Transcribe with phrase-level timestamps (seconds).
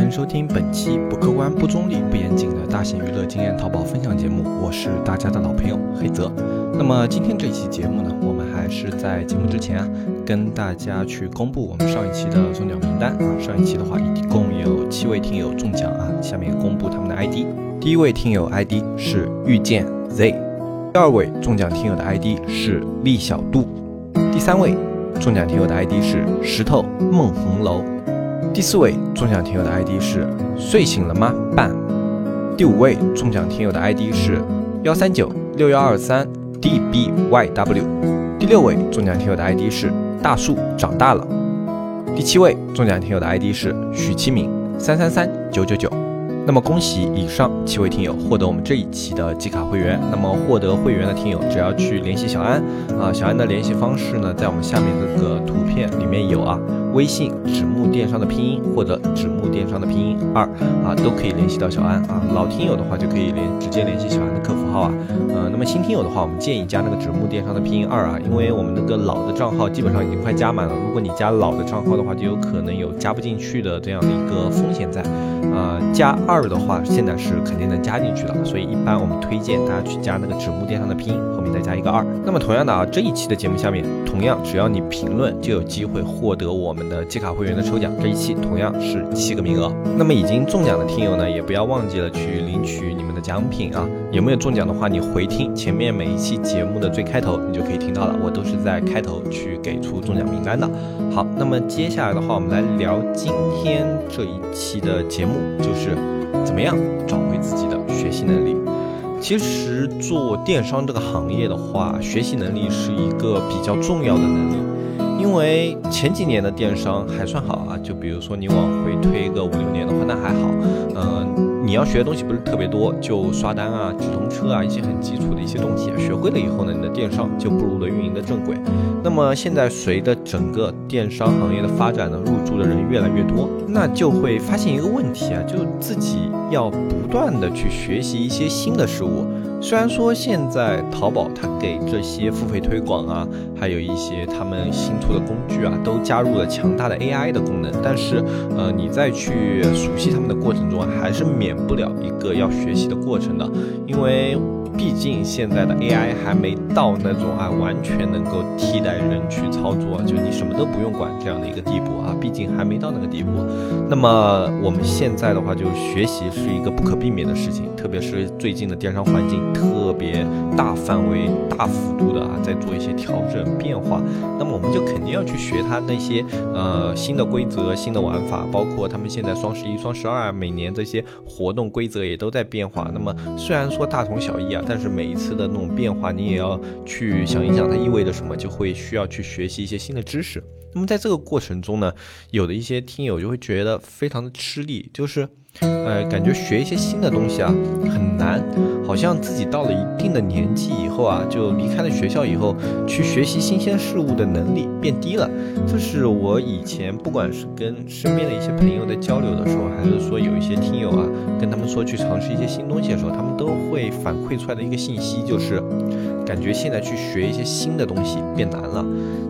[0.00, 6.32] 欢迎收听本期不客观、不中立、不严谨的大型娱乐经验淘宝分享节目，我是大家的老朋友黑泽。
[6.72, 9.86] 那么今天这期节目呢，我们还是在节目之前啊，
[10.24, 13.38] 跟大家去公布我们上一期的中奖名单啊。
[13.38, 17.44] 上一期的话，一共有七位听友中奖啊，下面公布他们的 ID。
[17.78, 20.30] 第一位听友 ID 是遇见 Z，
[20.94, 23.68] 第二位中奖听友的 ID 是厉小度，
[24.32, 24.74] 第三位
[25.20, 26.82] 中奖听友的 ID 是石头
[27.12, 27.84] 梦红楼。
[28.52, 30.26] 第四位中奖听友的 ID 是
[30.58, 31.32] 睡醒了吗？
[31.56, 31.70] 半。
[32.56, 34.42] 第五位中奖听友的 ID 是
[34.82, 36.26] 幺三九六幺二三
[36.60, 37.84] dbyw。
[38.40, 41.24] 第六位中奖听友的 ID 是大树长大了。
[42.16, 45.88] 第七位中奖听友的 ID 是许其敏三三三九九九。
[46.44, 49.98] 那么恭喜以上七位听友获得我们这一期的季卡会员。
[50.10, 52.60] 那么获得会员的听友只要去联系小安
[53.00, 56.58] 啊，小安的联系方式呢，在我们下面这个图片里面有啊。
[56.92, 60.42] 微信纸木电商的拼音或者纸木电商的拼音二
[60.84, 62.22] 啊，都可以联系到小安啊。
[62.34, 64.92] 老听友的话就可以联直接联系小安的客服号啊。
[65.34, 70.74] 呃，那么新听友的话，我们建议加那个纸木电商的拼音二啊，因为我们那个老的账号基本上已经快加满了。
[70.86, 75.02] 如果你加老的账号的话，就有可能有加不进去的这样的一个风险在。
[75.52, 82.04] 呃，加二的话，现在是肯定能加进去的，所以一般我们推荐大家去加那个纸木电商的拼音，后面再加一个二。
[82.26, 86.86] 那么同样的啊，这一期的节目下面，同样只要你评论，就有机会获得我们。
[86.90, 89.72] 的季卡会员的抽奖，这一期同样是七个名额。
[89.96, 93.88] 那么已经中奖的听友呢，也不要忘记了去领取你们的奖品啊。
[94.10, 98.18] 有没有中奖的话，你回听前面每一期节目的最开头，你就可以听到了。
[98.20, 100.68] 我都是在开头去给出中奖名单的。
[101.14, 103.32] 好，那么接下来的话，我们来聊今
[103.62, 105.94] 天这一期的节目，就是
[106.44, 108.59] 怎么样找回自己的学习能力。
[109.20, 114.56] 其实做电商这个行业的话，学习能力是一个比较重要的能力。
[115.20, 120.50] 因为前几年的电商还算好啊，就比如说你往回推个五六年的话，那还好。
[120.96, 128.56] 嗯，你要学的东西不是特别多，就刷单啊、直通车啊一些很基础的一些东西，学会了以后呢，你的电商就步入了运营的正轨。
[129.04, 139.24] 那么现在随着整个电商行业的发展呢，入驻的人越来越多，那就会发现一个问题啊，就自己要不断的去学习一些新的事物。
[139.60, 148.24] 虽然说现在淘宝它给这些付费推广啊，还有一些他们新出的工具啊，都加入了强大的 AI 的功能，但是
[148.56, 153.48] 呃，你在去熟悉他们的过程中，还是免不了一个要学习的过程的，
[153.86, 154.36] 因为。
[154.80, 163.30] 毕竟现在的 AI 还没到那种啊完全能够替代人去操作，就你什么都不用管这样的一个地步啊，毕竟还没到那个地步。
[163.90, 170.24] 那么我们现在的话，就学习是一个不可避免的事情，特别是最近的电商环境特别
[170.56, 173.89] 大范围、大幅度的啊在做一些调整变化，
[175.10, 182.88] 你要去学它那些呃新的规则、新的玩法，包括他们现在双十一、双十二啊每年这些活动规则也都在变化。
[182.94, 184.62] 那么虽然说大同小异啊。
[184.68, 190.40] 但是每一次的那种变化，你也要去想一想，它意味着什么，就会需要去学习一些新的知识。
[190.72, 191.92] 那么在这个过程中呢，
[192.30, 195.28] 有的一些听友就会觉得非常的吃力，就是，
[195.58, 197.52] 呃，感觉学一些新的东西啊
[197.90, 198.42] 很难，
[198.86, 202.54] 好像自己到了一定的年纪以后啊，就离开了学校以后，
[202.86, 205.28] 去学习新鲜事物的能力变低了。
[205.66, 211.06] 这是我以前不管是跟身边的一些朋友在交流的时候，还是说有一些听友啊，
[211.38, 215.62] 跟他们说去尝试一些新东西的时候，他们都会反馈出来的一个信息，就是
[216.24, 218.84] 感觉现在去学一些新的东西变难了。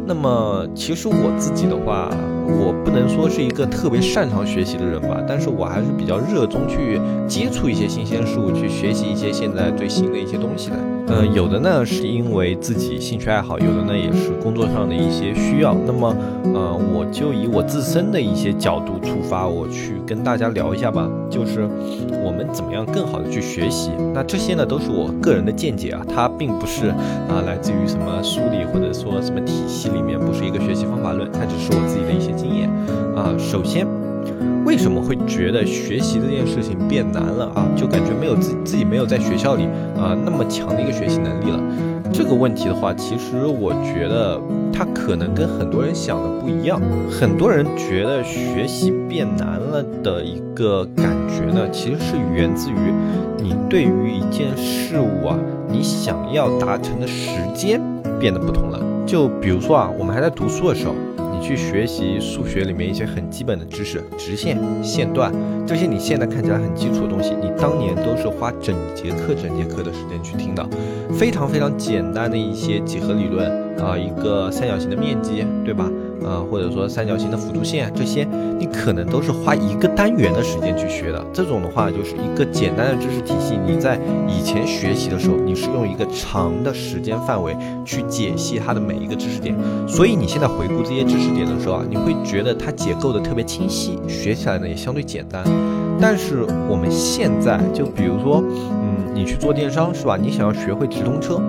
[0.06, 2.10] 那么其实我自己的话，
[2.52, 10.76] 我不能说是一个特别擅长学习的人吧，但是我还是比较热衷去接触一些新鲜事物，去学习一些现在最新的一些东西的。
[11.10, 15.74] 呃，有的呢是因为自己兴趣爱好，有的呢也是工作上的一些需要。
[15.84, 16.14] 那么，
[16.54, 21.68] 呃，我就以我自身的一些角度出发，我去跟大家聊一下吧，就是
[22.24, 23.90] 我们怎么样更好的去学习。
[24.14, 32.70] 那这些呢都是我个人的见解啊，它并不是啊来自于什么书里或者说什么体系里面，不是一个学习方法论，它只是我自己的一些经验
[33.16, 33.34] 啊。
[33.36, 33.84] 首先。
[34.70, 37.66] 为什么会觉得学习这件事情变难了啊？
[37.74, 39.64] 就感觉没有自自己没有在学校里
[39.98, 41.60] 啊那么强的一个学习能力了。
[42.12, 44.40] 这个问题的话，其实我觉得
[44.72, 46.80] 它可能跟很多人想的不一样。
[47.10, 52.94] 很多人觉得学习变难了的一个感觉呢，其实是源自于
[53.38, 55.36] 你对于一件事物啊，
[55.68, 57.80] 你想要达成的时间
[58.20, 58.80] 变得不同了。
[59.04, 60.94] 就比如说啊，我们还在读书的时候。
[61.40, 65.32] 去学习数学里面一些很基本的知识，直线、线段
[65.66, 70.68] 这些，你现在看起来很基础的东西，你当年都是花整节课、整节课的时间去听的。
[71.12, 75.90] 非常非常简单的一些几何理论啊，一个三角形的面积，对吧？
[76.24, 78.26] 啊，或者说三角形的辅助线这些，
[78.58, 81.24] 你可能都是花一个单元的时间去学的。
[81.32, 83.58] 这种的话，就是一个简单的知识体系。
[83.66, 89.54] 你在以前学习的时候，你是用一个长的时间范围去解析它的每一个知识点，
[89.88, 95.44] 所以你现在回顾这些知识点的时候啊，你会觉得它结构的特别清晰，学起来呢也相对简单。
[96.00, 100.16] 但是我们现在就比如说，嗯，你去做电商是吧？
[100.16, 101.40] 你想要学会直通车。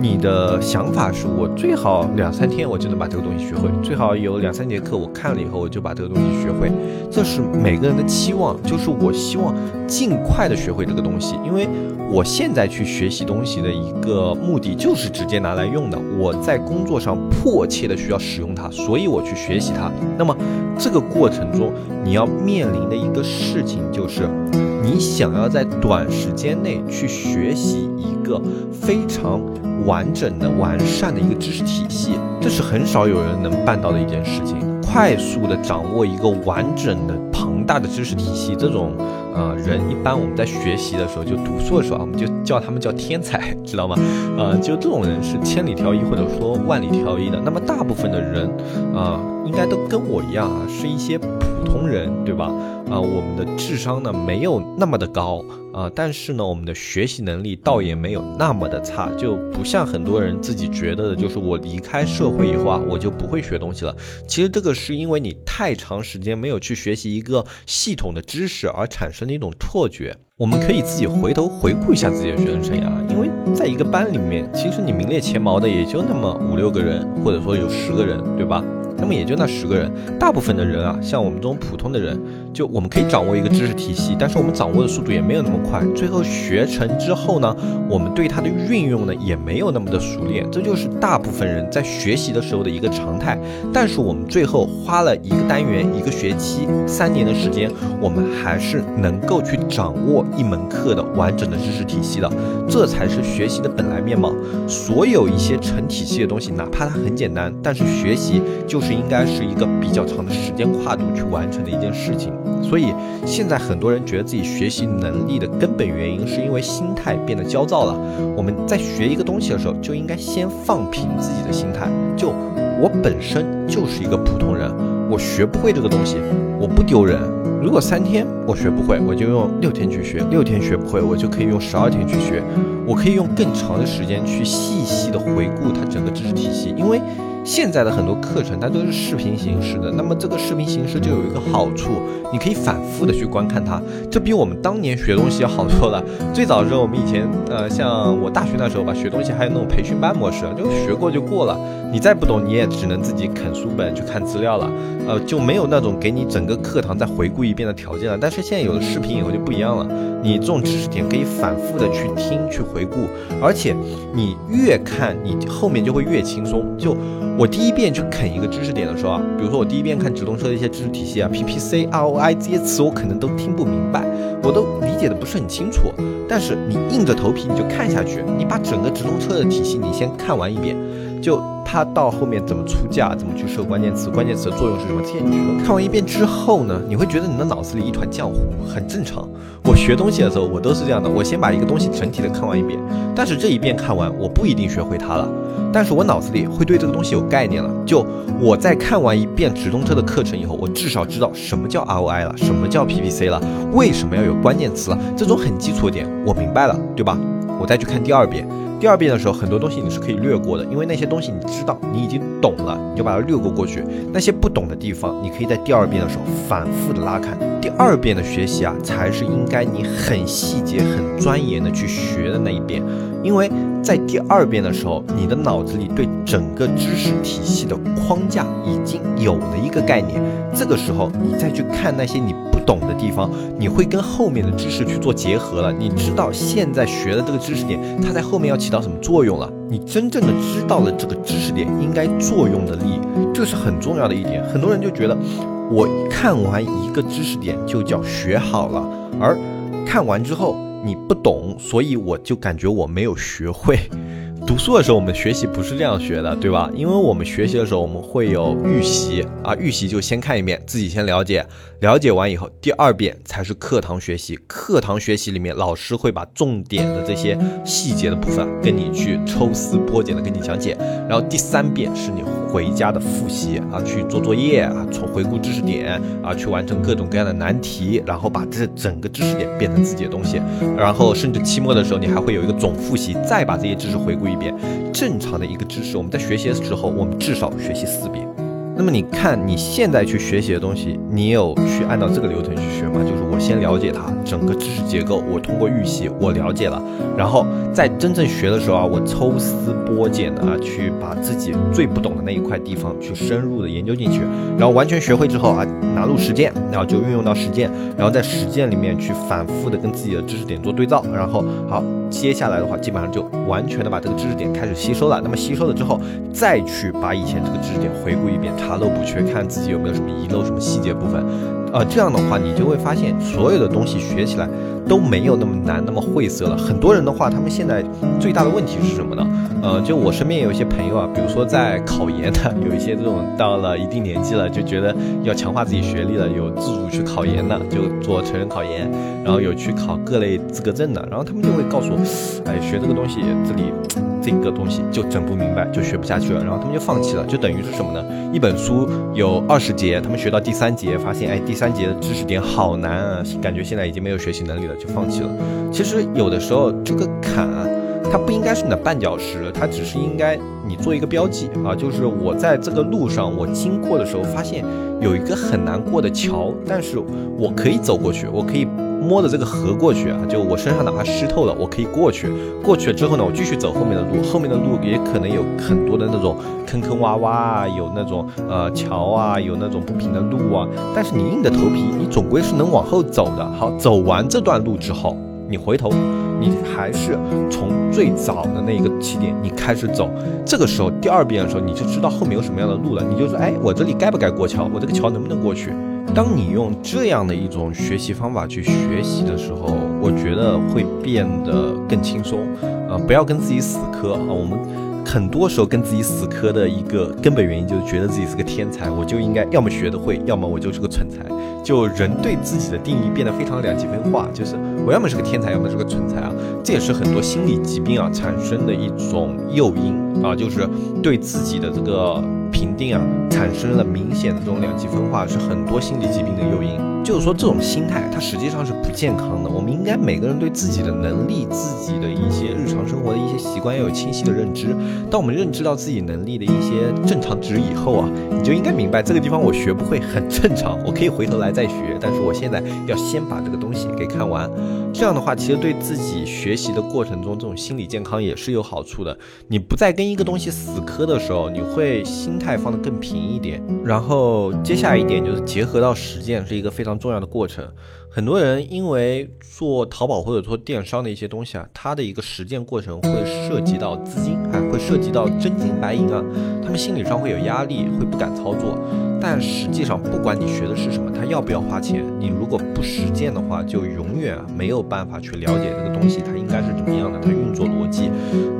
[0.00, 6.70] 你的想法是我最好两三天我就能把这个东西学会，最好有两三节课我看了以后我就把这个东西学会，
[7.10, 9.54] 这是每个人的期望，就是我希望
[9.86, 11.66] 尽快的学会这个东西，因为
[12.10, 19.90] 我现在去学习东西的一个目的就是直接拿来用的，我在工作上迫切的需要使用它，所以我去学习它。
[20.18, 20.36] 那么
[20.78, 21.72] 这个过程中
[22.04, 24.28] 你要面临的一个事情就是，
[24.84, 28.40] 你想要在短时间内去学习一个
[28.72, 29.40] 非常。
[29.86, 34.56] 完整的、完善的一个知识体系，这是很少有人能办到的一件事情。
[34.80, 38.92] 快速的掌握一个完整的、庞大的知识体系，这种
[39.34, 43.94] 呃人，一般我们在学习的时候，就读书的时候啊，我们就叫他们叫天才， 知道吗？
[44.38, 47.38] 呃，就这种人是千里挑一，或者说万里挑一的。
[47.44, 48.48] 那么大部分的人，
[48.94, 51.18] 啊，应该都跟我一样啊，是一些
[51.74, 52.44] 通人，对吧？
[52.88, 55.44] 啊，我们的智商呢没有那么的高。
[55.72, 63.96] 啊，但是呢，我们的学习能力倒也没有那么的差，就不像很多人自己觉得的，就是我离开社会以后啊，我就不会学东西了。
[64.28, 70.16] 其实这个是因为你太长时间没有去学习一个系统的知识而产生的一种错觉。
[70.36, 78.60] 我们可以自己回头回顾一下自己的学生生涯，因为在一个班里面，其实你名列前茅的也就那么五六个人，或者说有十个人，对吧？
[78.98, 79.88] 那么也就那十个人，
[80.18, 82.20] 大部分的人啊，像我们这种普通的人，
[82.54, 85.84] 就我们可以掌握一个知识体系，但是我们掌握的速度也没有那么快。
[85.94, 87.54] 最后学成之后呢，
[87.90, 93.38] 我们对它的运用呢也没有那么的熟练，这就是大部分人在学习的时候的一个常态。
[93.72, 97.70] 但是我们最后花了一个单元、一个学期、三年的时间，
[98.00, 102.32] 我们还是能够去掌握一门课的完整的知识体系的，
[102.66, 104.32] 这才是学习的本来面貌。
[104.66, 108.94] 所有一些成体系的东西，哪怕它很简单，但是学习就是。
[108.94, 112.32] 应该是一个比较长的时间跨度去完成的一件事情，
[112.68, 112.92] 所以
[113.24, 117.96] 现在很多人觉得自己学习能力的根本原因是因为心态变得焦躁了。
[118.36, 121.88] 我们在学一个东西的时候，就应该先放平自己的心态。
[122.16, 122.30] 就
[122.80, 124.70] 我本身就是一个普通人，
[125.10, 126.16] 我学不会这个东西，
[126.58, 127.18] 我不丢人。
[127.62, 132.42] 如果三天我学不会，我就用六天去学；六天学不会，我就可以用十二天去学。
[132.86, 137.00] 我可以用更长的时间去细细的回顾它整个知识体系，因为。
[137.44, 142.00] 现在的很多课程它都是视频形式的，那么这个视频形式就有一个好处，
[142.32, 143.80] 你可以反复的去观看它，
[144.10, 146.02] 这比我们当年学东西要好多了。
[146.32, 151.58] 最早的时候，我们以前呃，像我大学那时候吧，学东西还有那种培训班模式，就学过就过了，
[151.92, 154.72] 你再不懂你也只能自己啃书本去看资料了，
[155.06, 158.16] 呃，就没有那种给你整个课堂再回顾一遍的条件了。
[158.18, 159.86] 但是现在有了视频以后就不一样了，
[160.22, 163.06] 你这种知识点可以反复的去听去回顾，
[163.42, 163.76] 而且
[164.14, 166.96] 你越看你后面就会越轻松，就。
[167.36, 174.04] 我第一遍去啃一个知识点的时候啊，比如说我第一遍看直通车的一些知识体系啊，PPC、ROI 这些词我可能都听不明白，
[174.40, 175.92] 我都理解的不是很清楚。
[176.28, 180.76] 但是你硬着头皮你就看下去，你把整个直通车的体系你先看完一遍，
[181.24, 189.26] 就它到后面怎么出价，怎么去设关键词，关键词的作用是什么，这些你全都看完一遍之后呢，你会觉得你的脑子里一团浆糊，很正常。
[189.64, 192.78] 我学东西的时候我都是这样的，我先把一个东西整体的看完一遍，
[193.16, 195.26] 但是这一遍看完我不一定学会它了。
[195.72, 197.70] 但是我脑子里会对这个东西有概念了。
[197.86, 198.06] 就
[198.38, 203.40] 我在看完一遍直通车的课程以后，我至少知道什么叫 ROI 了，什么叫 PPC 了，
[203.72, 207.18] 为什么要有关键词了，这种很基础的点我明白了，对吧？
[207.58, 208.46] 我再去看第二遍。
[208.80, 213.82] 第二遍的时候，很多东西你是可以略过的，因为那些东西你知道，你已经懂了，你就把它略过过去。
[214.12, 217.38] 那些不懂的地方，你可以在第二遍的时候反复的拉看。
[217.62, 222.82] 第二遍的学习啊，才是应该你很细节、很钻研的去学的那一遍，
[223.22, 223.50] 因为
[223.82, 230.20] 在第二遍的时候，你的脑子里对整个知识体系的框架已经有了一个概念。
[230.54, 232.34] 这个时候，你再去看那些你。
[232.64, 235.72] 懂的地方，你会跟后面的知识去做结合了。
[235.72, 239.50] 你知道现在学的这个知识点，它在后面要起到什么作用了？
[239.68, 243.00] 你真正的知道了这个知识点应该作用的力，
[243.32, 244.42] 这是很重要的一点。
[244.44, 245.16] 很多人就觉得，
[245.70, 248.82] 我看完一个知识点就叫学好了，
[249.20, 249.38] 而
[249.86, 253.78] 看完之后你不懂，所以我就感觉我没有学会。
[254.46, 256.70] 读书的时候，我们学习不是这样学的，对吧？
[256.74, 261.44] 因为我们学习的时候，我们会有预习啊，预习就先看一遍，自己先了解，
[261.80, 264.38] 了解完以后，第二遍才是课堂学习。
[264.46, 270.76] 课堂学习里面，老师会把重点的这些细节的部分跟你去抽丝剥茧的跟你讲解，
[271.08, 272.22] 然后第三遍是你。
[272.54, 280.40] 回家的复习啊，去做作业啊，从回顾知识点啊，去完成各种各样的难题，然后把这整个知识点变成自己的东西，
[280.76, 284.54] 然后甚至期末的时候你还会有一个总复习，再把这些知识回顾一遍。
[284.92, 288.24] 正常的一个知识，我们在学习的时候，我们至少学习四遍。
[288.76, 293.00] 那么你看你现在去学习的东西，你有去按照这个流程去学吗？
[293.02, 296.82] 就是我先了解它整个知识结构，我通过预习我了解了，
[297.16, 304.20] 然后在真正学的时候啊，我抽丝剥茧的啊，去把自己最不懂的那一块地方去深入的研究进去，
[304.58, 305.64] 然后完全学会之后啊，
[305.94, 311.82] 拿入实践，然后就运用到实践，然后在实践里面去反复的跟自己的知识点做对照，然后好。
[312.14, 315.20] 接下来的话，基本上就完全的把这个知识点开始吸收了。
[315.22, 316.00] 那么吸收了之后，
[316.32, 321.22] 再去把以前这个知识点回顾一遍，查漏补缺，看自己有没有什么遗漏、什么细节部分。
[321.70, 324.48] 呃，这样的话，你就会发现所有的东西学起来
[324.88, 326.56] 都没有那么难、那么晦涩了。
[326.56, 327.84] 很多人的话，他们现在
[328.18, 329.26] 最大的问题是什么呢？
[329.64, 338.90] 呃，就我身边有一些朋友啊，比如说在考研的，有一些这种到了一定年纪了，就觉得要强化自己学历了，有自主去考研的，就做成人考研，
[339.24, 341.96] 然后有去考各类资格证的，然后他们就会告诉我，
[342.44, 343.72] 哎，学这个东西，这里。
[344.26, 348.02] 这个东西就整不明白，就学不下去了，然后他们就放弃了，就等于是什么呢？
[348.32, 355.28] 一本书有二十节，他们学到第三节，发现哎，第三节的知识点好难啊，感觉现在已经没有学习能力了，就放弃了。
[355.70, 357.68] 其实有的时候这个坎啊，
[358.14, 364.64] 它不应该是你的绊脚石，它只是应该你做一个标记啊，就是我在这个路上我经过的时候，发现
[365.00, 366.96] 有一个很难过的桥，但是
[367.36, 368.64] 我可以走过去，我可以。
[369.02, 372.30] 摸着这个河过去啊，就我身上哪怕湿透了，我可以过去。
[372.62, 380.66] 过去了之后呢，我继续走后面的路，后面的路也可能有很多的那种坑坑洼洼啊，有那种呃桥啊，有那种不平的路啊。
[380.94, 383.44] 但是你硬着头皮，你总归是能往后走的。
[383.58, 385.14] 好，走完这段路之后，
[385.50, 385.90] 你回头，
[386.40, 387.18] 你还是
[387.50, 390.10] 从最早的那一个起点你开始走。
[390.44, 393.02] 这个时候第二遍的时候，你就知道后面有什么样的路了。
[393.08, 394.68] 你就说，哎，我这里该不该过桥？
[394.72, 395.72] 我这个桥能不能过去？
[396.14, 402.40] 当你用这样的一种学习方法去学习的时候，我觉得会变得更轻松。
[402.88, 404.28] 啊，不要跟自己死磕啊！
[404.28, 404.58] 我们
[405.04, 411.18] 很多时候跟自己死磕的一个根本原因，就是觉得自己是个天才，我就应该要么学得会，要么我就是个蠢材。
[411.62, 414.54] 就人对自己的定义变得非常两极分化，就是
[414.86, 416.30] 我要么是个天才，要么是个蠢材啊。
[416.62, 420.68] 这也是很多心理疾病啊产生的一种诱因啊，就是
[421.02, 422.22] 对自己的这个。
[422.54, 426.78] 评定啊，产生了明显的这种两极分化，是很多心理疾病的诱因。
[427.02, 429.50] 就是说，这种心态它实际上是不健康的。
[429.50, 434.68] 我们应该每个人对自己的能力、自己的一些日常生活的一些习惯要有清晰的认知。
[435.10, 441.98] 当我们认知到自己能力的一些正常值以后啊，你就应该明白这个地方我学不会很正常，我可以回头来再学。
[442.00, 444.50] 但是我现在要先把这个东西给看完。
[444.92, 449.16] 这样的话，其实对自己学习的过程中，这种心理健康也是有好处的。
[449.48, 453.62] 你不再跟一个东西死磕的时候，你会心态放得更平一点。
[453.84, 456.94] 然后接下来一点就是结合到实践，是一个非常。
[456.94, 457.68] 重要的过程，
[458.14, 466.22] 很多人因为做淘宝或者做电商的一些东西啊，它的一个实践过程会涉及到资金啊，会涉及到真金白银啊，
[466.62, 468.78] 他们心理上会有压力，会不敢操作。
[469.26, 478.10] 但实际上，不管你学的是什么，它要不要花钱，你如果不实践的话，就永远没有办法去了解这个东西它应该是怎么样的，它运作逻辑。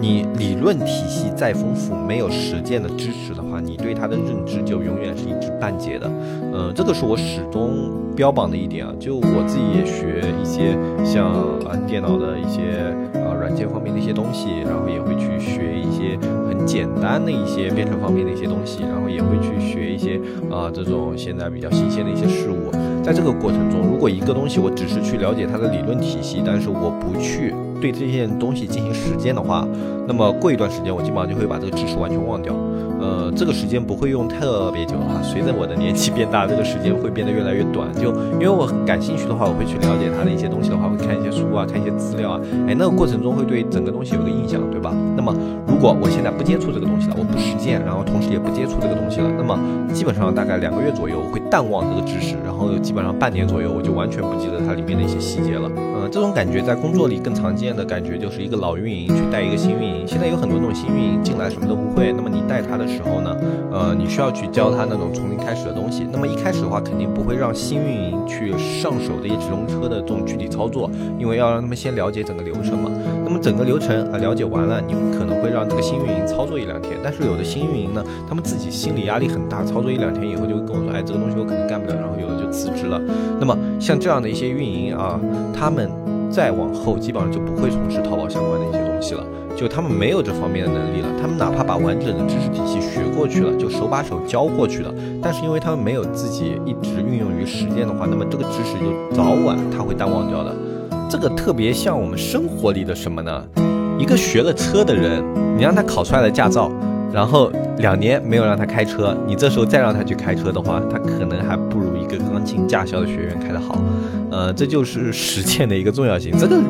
[0.01, 6.11] 你理论体系再丰富，没有实践的支持的话，你对它的认知就永远是一知半解的。
[6.55, 8.93] 嗯，这个是我始终标榜的一点啊。
[8.99, 11.31] 就我自己也学一些像
[11.67, 12.91] 啊电脑的一些
[13.21, 16.19] 啊软件方面的一些东西，然后也会去学一些
[16.55, 20.21] 很简单的一些编程方面的一些东西，然后也会去学一些。
[20.51, 22.71] 啊，这种现在比较新鲜的一些事物，
[23.03, 29.67] 在这个过程中，如果一个东西我只是去了解它的理论体系，但是我不去对这件东西进行实践的话，
[30.07, 32.55] 那么过一段时间我基本上就会把这个知识完全忘掉。
[33.01, 37.93] 呃，这个时间不会用特别久哈，随着我的年纪变大，这个时间会变得越来越短。
[37.93, 38.09] 就
[38.41, 44.95] 因为我感兴趣的话，我会去了解它的一些东西的话，会看一些书啊，看一些资料啊，哎，那个过程中会对整个东西有个印象，对吧？
[45.17, 45.35] 那么
[45.67, 49.59] 如果我现在不接触这个东西了，我不实践，然后同时也不接触这个东西了，那么
[49.93, 55.69] 基本上大概两个月左右，我会淡忘这个知识，然后基本上半年左右，我就完全不记得它里面的一些细节了。
[56.15, 62.87] 这种感觉在工作里更常见的感觉就是一个老运营去带一个新运营，现在有很多那种新运营进来什么都不会，那么你带他的。
[62.87, 63.37] 时候呢，
[63.73, 66.07] 呃，你需要去教他那种从零开始的东西。
[66.13, 72.89] 那么一开始的话，肯定不会让新运营去上手这些直通车的这种具体操作，因为要让他们先了解整个流程嘛。
[73.25, 76.93] 那么整个流程啊了解完了，你可能会让这个新运营操作一两天。
[77.03, 83.01] 但是有的新运营呢，他们自己心理压力很大，操作一两天以后就会跟我说，哎，这个东西我可能干不了，然后有的就辞职了。
[83.41, 85.19] 那么像这样的一些运营啊，
[85.53, 85.91] 他们。
[86.35, 89.25] 再往后基本上就不会从事淘宝相关的一些东西了，
[89.55, 91.07] 就他们没有这方面的能力了。
[91.23, 100.53] 他们哪怕把完整的知识体系学过去了，就手把手教过去了，但是因为他们没有自己一直运用于实践的话，那么这个知识就早晚他会淡忘掉的。
[101.09, 103.45] 这个特别像我们生活里的什么呢？
[103.97, 105.23] 一个学了车的人，
[105.57, 106.69] 你让他考出来的驾照。
[107.15, 113.81] 然后两年没有让他开车，你这时候再让他去开车的话，他可能还不如一个钢琴驾校的学员开得好。
[114.33, 116.37] 呃，这就是实践的一个重要性。
[116.37, 116.61] 这个。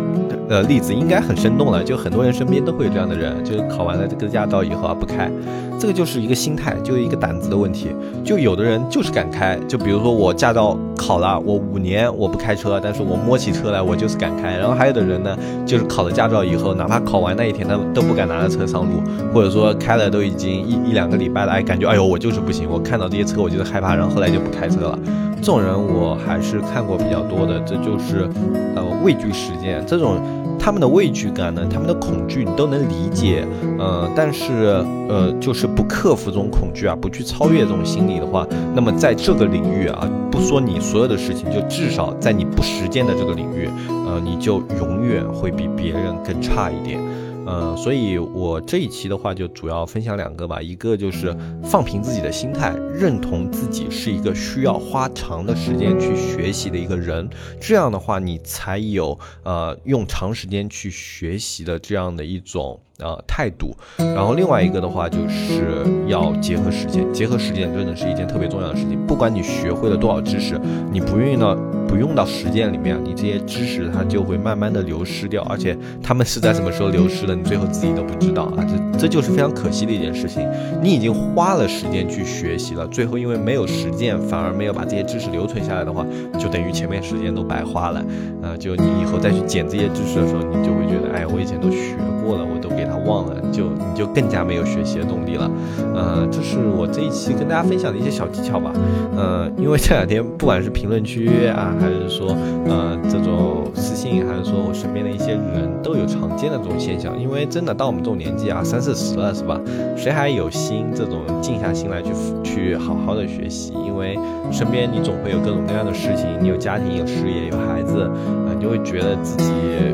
[0.48, 5.30] 呃，例子应该很生动了，就很多人身边都会有这样的人，就是考完了这个驾照以后啊不开，
[5.78, 7.88] 这个就是一个心态，就是一个胆子的问题。
[8.22, 14.56] 就有的人就是敢开，就比如说我驾照考了，我五年我不开车，但是我摸起车来我就是敢开。
[14.56, 24.98] 然后还有的人呢，就是考了驾照以后，哪怕考完那一天他都不敢拿着车上路，或者说开了都已经一一两个礼拜了，哎，感觉哎呦我就是不行，我看到这些车我就是害怕，然后后来就不开车了。
[25.36, 28.28] 这种人我还是看过比较多的，这就是
[28.74, 30.18] 呃畏惧实践这种。
[30.56, 33.44] 他们的畏惧感呢，他们的恐惧你都能理解，
[33.78, 43.68] 呃，但是呃，就是不克服这种恐惧啊，不去超越这种心理的话，那么在这个领域啊，不说你所有的事情，就至少在你不实践的这个领域，
[44.06, 46.98] 呃，你就永远会比别人更差一点。
[47.46, 57.28] 呃，所以我这一期的话就主要分享两个吧，一个就是放平自己的心态，认同自己是一个需要花长的时间去学习的一个人，
[57.60, 62.80] 这样的话你才有呃用长时间去学习的这样的一种。
[63.00, 68.96] 呃，态度，然后另外一个的话，就是要结合实践，结合实践真的是一件特别重要的事情。
[69.04, 70.60] 不管你学会了多少知识，
[70.92, 71.56] 你不用到
[71.88, 78.64] 不用到实践里面，你这些知识它就会慢慢的流失掉，而且他们是在什么时候流失的，你最后自己都不知道啊！
[78.64, 80.48] 这这就是非常可惜的一件事情。
[80.80, 86.06] 你已经花了时间去学习了，最后因为没有实践，反而没有把这些知识留存下来的话，
[86.38, 87.98] 就等于前面时间都白花了。
[88.40, 92.84] 啊，就你以后再去捡这些知识的时候，你就会觉得，哎，我以前都学过了，我都给。
[92.84, 95.50] 他忘了，就你就更加没有学习的动力了。
[95.94, 98.70] 呃，这是我这一期跟大家分享的一些小技巧吧。
[99.16, 102.36] 呃，因为这两天不管是评论区啊，还是说
[102.68, 107.18] 呃这种私信，还是说我身边的一些人都有常见的这种现象。
[107.18, 109.58] 因为真的到我们这种年纪啊，三四十了是吧？
[109.96, 112.12] 谁还有心这种静下心来去
[112.44, 113.72] 去好好的学习？
[113.86, 114.18] 因为
[114.52, 119.44] 身边你总会有各种各样的事情，你有家庭、有事业、有孩子，啊，你就会觉得自己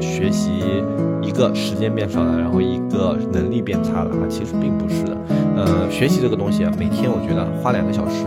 [0.01, 0.51] 学习。
[1.23, 5.17] 一个时间变少了，然后一个能力变差了啊，其实并不是的。
[5.57, 8.25] 呃，学习这个东西啊，每天我觉得花两个小时，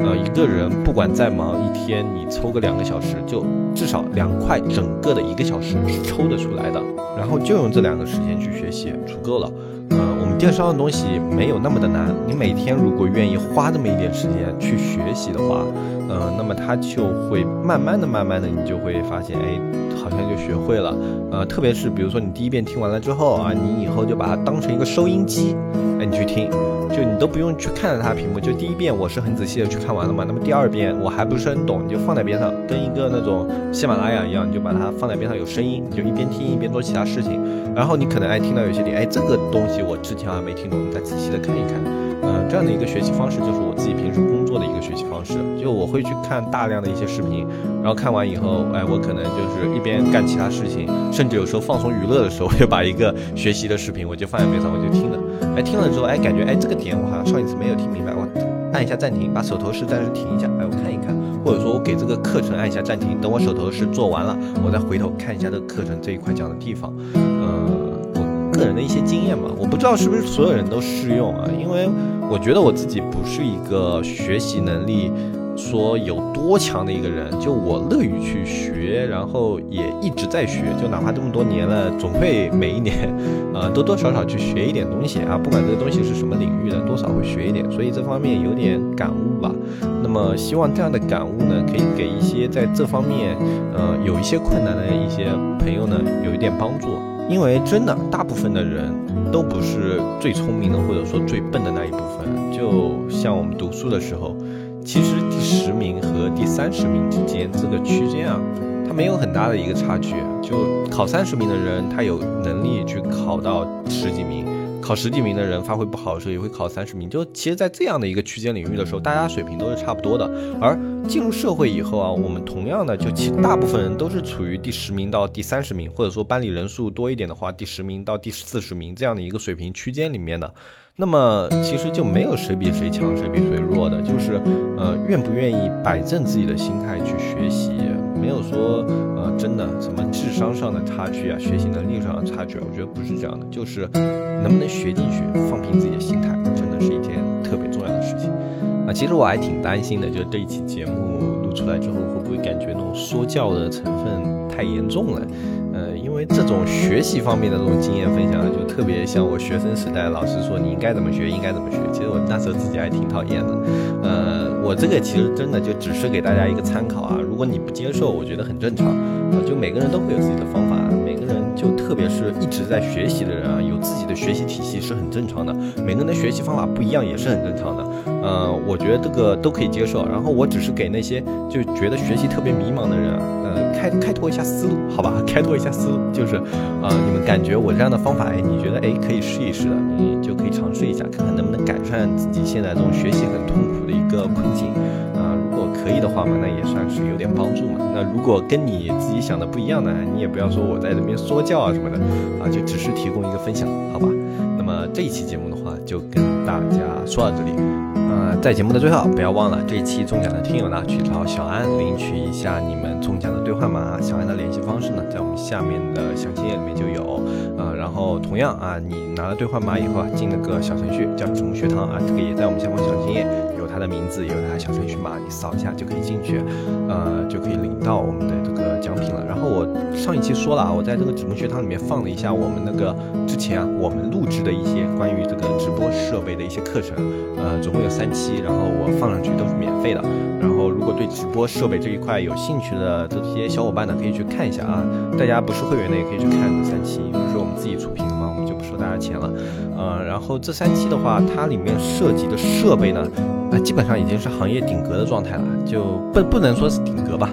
[0.00, 6.80] 呃，一个人不管再忙，一天你抽个两个小时，就至少两块整个的一个小时是抽得出来的，
[7.16, 9.50] 然后就用这两个时间去学习，足够了。
[9.90, 11.04] 呃，我们电商的东西
[11.36, 15.64] 没有那么的难，你每天如果愿意花这么一点时间去学习的话，
[16.10, 19.60] 呃，那么它就会慢慢的、慢慢的，你就会发现，哎，
[20.02, 20.92] 好像就学会了。
[21.30, 25.54] 呃，特别是比如说你第一遍听完了之后啊，你以后就把它当成一个收音机，
[26.00, 26.50] 哎，你去听。
[26.90, 30.24] 就你都不用去看着它屏幕，就第一遍我是很仔细的去看完了嘛。
[30.26, 37.40] 那么第二遍我还不是很懂，你就放在边上，跟一个那种喜马拉雅一样，你就把它放在边上有声音，你就一边听一边做其他事情。
[37.76, 42.09] 然后你可能哎听到有些点，哎这个东西我之前好像没听懂，你再仔细的看一看。
[42.22, 45.34] 嗯，这样的一个学习方式就是我自己平时工作的一个学习方式。
[45.60, 47.46] 就我会去看大量的一些视频，
[47.82, 55.18] 然后看完以后，哎我可能就是一边干其他事情，甚至有时候放松娱乐的时候，我就把一个学习的视频我就放在边上我就听了。
[55.56, 56.80] 哎听了之后哎感觉哎这个。
[56.80, 58.26] 点我好像上一次没有听明白，我
[58.72, 66.90] 按一下暂停，把手头事暂时停一下，哎，我看一看，或者说我给这个课程按一下暂停，等我手头事做完了，我再回头看一下这个课程这一块讲的地方。
[68.60, 71.88] 个人的一些经验吧，我不知道是不是所有人都适用啊，因为
[72.30, 75.10] 我觉得我自己不是一个学习能力。
[75.56, 83.12] 说有多强的一个人，就我乐于去学，然后也一直在学，就哪怕这么多年了，总会每一年，
[83.52, 89.52] 呃，多多少少去学一点东西啊， 不管这个东西是什么领域的，多少会学一点，所以这方面有点感悟吧。
[90.02, 93.36] 那么希望这样的感悟呢，可以给一些在这方面，
[93.74, 95.26] 呃，有一些困难的一些
[95.58, 96.86] 朋友呢，有一点帮助。
[97.30, 98.92] 因为真的，大部分的人
[99.30, 102.52] 都不是最聪明的，或者说最笨的那一部分。
[102.52, 104.36] 就像我们读书的时候。
[104.82, 108.40] 其实第十名和第三十名之间这个区间啊，
[108.88, 110.14] 它没有很大的一个差距。
[110.42, 110.56] 就
[110.90, 114.42] 考三十名的人，他有能力去考到十几名；
[114.80, 117.08] 考十几名的人发挥不好的时候，也会考三十名。
[117.08, 120.28] 就其实，在这样的一个区间领域的时候，大家水平都是差不多的。
[120.60, 130.52] 而进入社会以后啊，我们同样的，就其大部分人都是处于第十名到第三十名，或者说班里人数多一点的话，第十名到第四十名这样的一个水平区间里面的。
[130.96, 134.40] 那么其实就没有谁比谁强，谁比谁弱的，就是
[134.76, 137.70] 呃愿不愿意摆正自己的心态去学习，
[138.20, 138.84] 没有说
[139.16, 148.30] 呃真的什么智商上的差距啊，学习能力上的差距啊，我觉得不是这样的，就是能不能学进去，放平自己的心态，真的是一件特别重要的事情
[148.86, 148.92] 啊。
[148.92, 155.26] 其实我还挺担心的，就是这一期节目录出来之后，会不会感觉那种说教的成分太严重了？
[155.72, 161.78] 呃，因为这种学习方面的这种经验分享，就特别像我学生时代老师说你应该怎么学，应该怎么学。
[161.92, 163.58] 其实我那时候自己还挺讨厌的。
[164.02, 167.18] 呃，我这个其实真的就只是给大家一个参考啊。
[167.40, 169.40] 如果你不接受，我觉得很正常啊。
[169.48, 175.50] 就每个人都会有自己的方法，每个人就特别是一直在学习的人啊，有自己的学习体系是很正常的。
[175.82, 177.82] 每个人的学习方法不一样，也是很正常的。
[178.22, 180.06] 呃，我觉得这个都可以接受。
[180.06, 185.10] 然后我只是给那些就觉得学习特别迷茫的人，呃，开开拓一下思路，好吧？
[185.26, 194.68] 开拓一下思路，就是啊，你们感觉我这样的方法，哎，你觉得哎可以试一试的，你就可以尝试一下，看看能不能改善自己现在这种学习很痛苦的一个困境
[195.16, 195.29] 啊。
[195.60, 197.76] 果可以的话嘛，那也算是有点帮助嘛。
[197.92, 201.98] 那如果跟你自己想的不一样呢，你也不要说我在这边说教啊什么的
[202.42, 204.08] 啊，就只是提供一个分享，好吧？
[204.60, 207.52] 那么这一期节目的话，就跟大家说到这里。
[207.96, 213.98] 呃，在节目的最后，不要忘了这一期中奖的听友呢，去找小安领取一下你们中奖的兑换码。
[214.02, 217.22] 小安的联系方式呢，在我们下面的详情页里面就有。
[217.56, 223.26] 呃，然后同样啊，你拿了兑换码以后啊，进那个小程序叫“子木学堂”啊，这个也在我们下方详情页
[223.58, 226.42] 有它的名字，有它小程序码，你扫一下就可以进去，
[226.86, 229.24] 呃，就可以领到我们的这个奖品了。
[229.26, 232.94] 然后我上一期说了啊，我在这个子木学堂里面放了一下我们那个
[233.26, 236.94] 之前啊，我们录制的一些关于这个直播设备的一些课程，
[237.36, 238.10] 呃，总共有三。
[238.12, 240.02] 期，然后我放上去都是免费的。
[240.40, 244.82] 然后如果对直播设备这一块有兴趣的这些小伙伴呢，可以去看一下啊。
[245.16, 249.30] 大家不是会员的也可以去看三期，因为是我们自己出品的嘛，我们就不收大家钱了。
[249.78, 253.06] 呃，然后这三期的话，它里面涉及的设备呢，
[253.52, 257.30] 啊，基本上已经是行业顶格的状态了，就不不能说是顶格吧。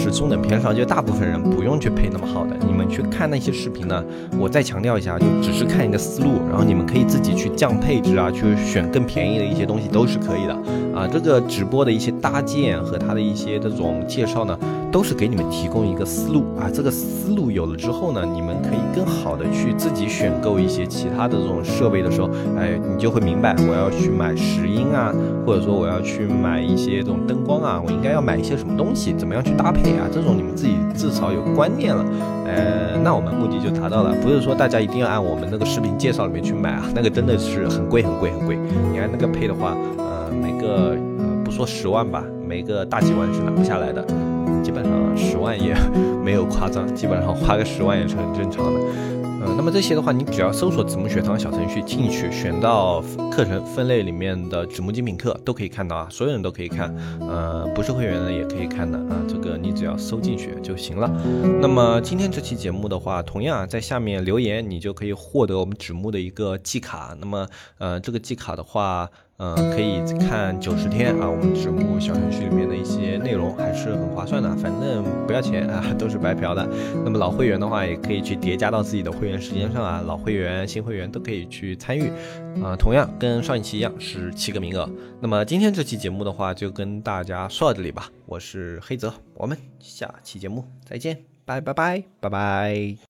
[0.00, 2.56] 是中等偏上，就大部分人不用去配那么好的。
[2.66, 4.02] 你们去看那些视频呢，
[4.38, 10.54] 我再强调一下，就只是看一个思路，然后你们可以自己去降配置啊，去选更便宜的一些东西都是可以的
[10.98, 11.06] 啊。
[11.06, 14.58] 这个直播的一些搭建和它的一些这种介绍呢，
[14.90, 16.68] 都是给你们提供一个思路啊。
[16.72, 25.14] 这个思路有了之后呢，你们可以更好的去自己选购一些其他的这种设备的时候，哎，你就会明白我要去买石英啊，
[25.46, 29.50] 或者说我要去买一些这种灯光啊，我应该要买一些什么东西，怎么样去。
[29.60, 32.02] 搭配啊，这种你们自己至少有观念了，
[32.46, 34.14] 呃，那我们目的就达到了。
[34.22, 38.56] 不是说大家一定要按我们那个视频介绍里面去买啊， 那个真的是很贵很贵很贵。
[38.90, 44.02] 你按那个配的话，呃，每个呃不说十万吧，每个大几万是拿不下来的，
[44.62, 45.74] 基本上十万也
[46.24, 48.80] 没有夸张，基本上花个十万也是很正常的。
[49.42, 61.10] 嗯，那么这些的话，你只要搜索子木学堂小程序进去，选到课程分类里面的子木精品课都可以看到啊，所有人都可以看，呃，不是会员的也可以看的啊，这个你只要搜进去就行了。
[61.58, 67.16] 那么今天这期节目的话，同样啊，在下面留言，你就可以获得我们子木的一个季卡。
[67.18, 67.46] 那么，
[67.78, 69.08] 呃，这个季卡的话。
[69.42, 76.68] 嗯，可以看九十天啊，我们直播小程序里面的一些内容还是很划算的，反正不要钱啊，都是白嫖的。
[77.02, 82.10] 那么老会员的话，也可以去叠加到自己的会员时间上啊，老会员、新会员都可以去参与
[82.62, 82.76] 啊。
[82.76, 84.86] 同样跟上一期一样是七个名额。
[85.22, 88.10] 那么今天这期节目的话，就跟大家说到这里吧。
[88.26, 92.98] 我是黑泽，我们下期节目再见，拜拜拜拜拜。